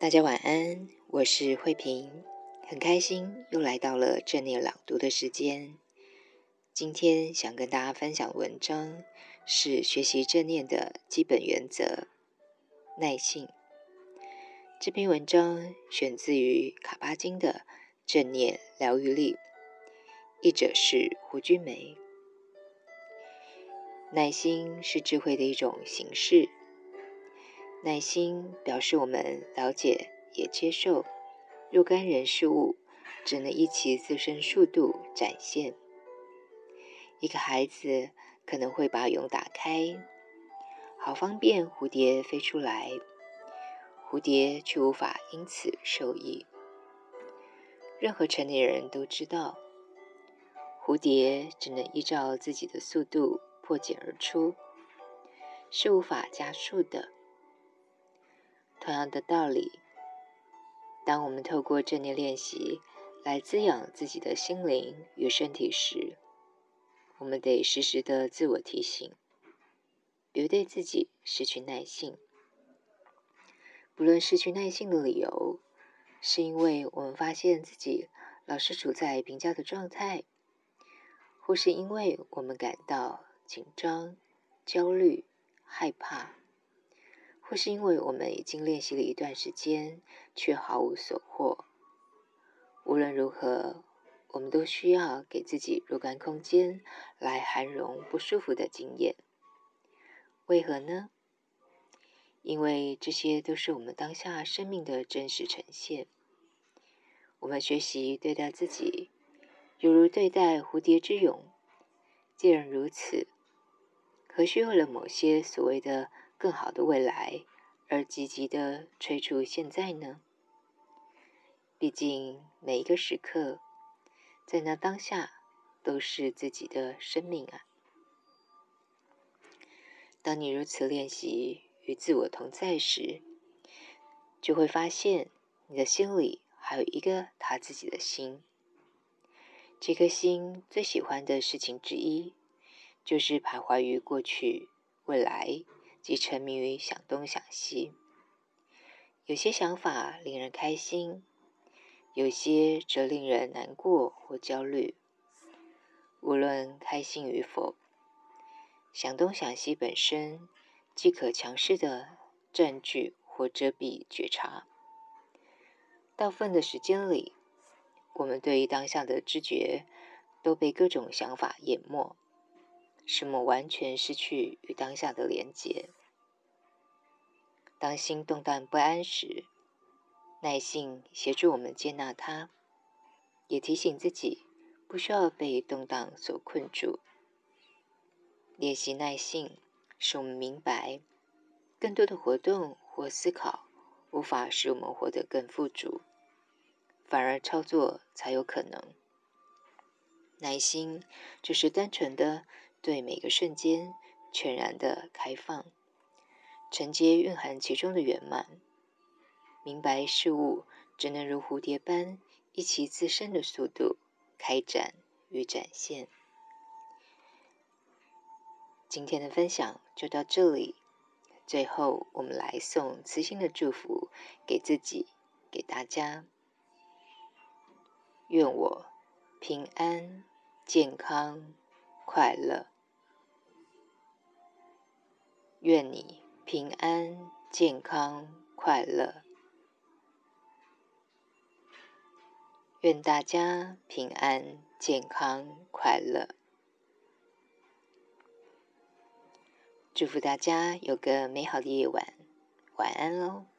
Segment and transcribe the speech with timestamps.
[0.00, 2.24] 大家晚安，我是慧萍，
[2.66, 5.76] 很开心又来到了正念朗读的时间。
[6.72, 9.04] 今天想跟大家分享文章
[9.44, 12.08] 是学习正念的基本原则——
[12.98, 13.46] 耐性。
[14.80, 17.52] 这篇文章选自于卡巴金的
[18.06, 19.34] 《正念疗愈力》，
[20.40, 21.94] 译者是胡君梅。
[24.12, 26.48] 耐心是智慧的一种形式。
[27.82, 31.06] 耐心表示我们了解也接受
[31.70, 32.76] 若干人事物，
[33.24, 35.74] 只能依其自身速度展现。
[37.20, 38.10] 一个孩子
[38.44, 39.96] 可能会把蛹打开，
[40.98, 42.90] 好方便蝴蝶飞出来，
[44.10, 46.44] 蝴蝶却无法因此受益。
[47.98, 49.58] 任何成年人都知道，
[50.84, 54.54] 蝴蝶只能依照自己的速度破茧而出，
[55.70, 57.08] 是无法加速的。
[58.80, 59.78] 同样的道理，
[61.04, 62.80] 当我们透过正念练习
[63.22, 66.16] 来滋养自己的心灵与身体时，
[67.18, 69.12] 我们得时时的自我提醒，
[70.32, 72.16] 别对自己失去耐性。
[73.94, 75.60] 不论失去耐性的理由，
[76.22, 78.08] 是因为我们发现自己
[78.46, 80.24] 老是处在评价的状态，
[81.38, 84.16] 或是因为我们感到紧张、
[84.64, 85.26] 焦虑、
[85.64, 86.39] 害怕。
[87.50, 90.00] 或是因为我们已经练习了一段时间，
[90.36, 91.64] 却毫无所获。
[92.84, 93.82] 无论如何，
[94.28, 96.80] 我们都需要给自己若干空间
[97.18, 99.16] 来涵容不舒服的经验。
[100.46, 101.10] 为何呢？
[102.42, 106.06] 因为这些都是我们当下生命的真实呈现。
[107.40, 109.10] 我们学习对待自己，
[109.80, 111.40] 犹如对待蝴蝶之蛹。
[112.36, 113.26] 既然如此，
[114.28, 116.12] 何须为了某些所谓的……
[116.40, 117.44] 更好的未来，
[117.88, 120.22] 而积极的催促现在呢？
[121.78, 123.60] 毕竟每一个时刻，
[124.46, 125.32] 在那当下
[125.82, 127.66] 都是自己的生命啊。
[130.22, 133.20] 当你如此练习与自我同在时，
[134.40, 135.28] 就会发现
[135.66, 138.42] 你的心里还有一个他自己的心。
[139.78, 142.32] 这颗心最喜欢的事情之一，
[143.04, 144.70] 就是徘徊于过去、
[145.04, 145.64] 未来。
[146.02, 147.92] 即沉迷于想东想西，
[149.26, 151.22] 有些想法令人开心，
[152.14, 154.94] 有些则令人难过或焦虑。
[156.20, 157.74] 无论开心与否，
[158.92, 160.48] 想东想西本身
[160.94, 162.16] 即可强势的
[162.52, 164.66] 占据或遮蔽觉察。
[166.16, 167.32] 大部分的时间里，
[168.14, 169.86] 我们对于当下的知觉
[170.42, 172.16] 都被各种想法淹没。
[173.12, 175.90] 使我们完全失去与当下的连结。
[177.80, 179.46] 当心动荡不安时，
[180.42, 182.50] 耐性协助我们接纳它，
[183.48, 184.46] 也提醒自己
[184.86, 187.00] 不需要被动荡所困住。
[188.56, 189.58] 练习耐性，
[189.98, 191.00] 使我们明白，
[191.80, 193.66] 更多的活动或思考
[194.12, 196.02] 无法使我们活得更富足，
[197.08, 198.94] 反而操作才有可能。
[200.38, 201.02] 耐心
[201.42, 202.46] 就是单纯的。
[202.82, 203.94] 对每个瞬间
[204.32, 205.66] 全然的开放，
[206.70, 208.46] 承接蕴含其中的圆满，
[209.62, 210.64] 明白事物
[210.96, 212.18] 只能如蝴蝶般
[212.52, 213.98] 依其自身的速度
[214.38, 214.94] 开展
[215.28, 216.08] 与展现。
[218.88, 220.74] 今天的分享就到这里，
[221.46, 224.08] 最后我们来送慈心的祝福
[224.46, 225.06] 给自己，
[225.50, 226.24] 给大家。
[228.28, 228.86] 愿我
[229.38, 230.24] 平安
[230.64, 231.52] 健康。
[232.12, 232.66] 快乐，
[235.60, 238.26] 愿你平安、健康、
[238.56, 239.22] 快乐。
[242.80, 246.28] 愿大家平安、健康、快乐。
[249.92, 252.14] 祝福大家有个美好的夜晚，
[252.76, 253.49] 晚安喽。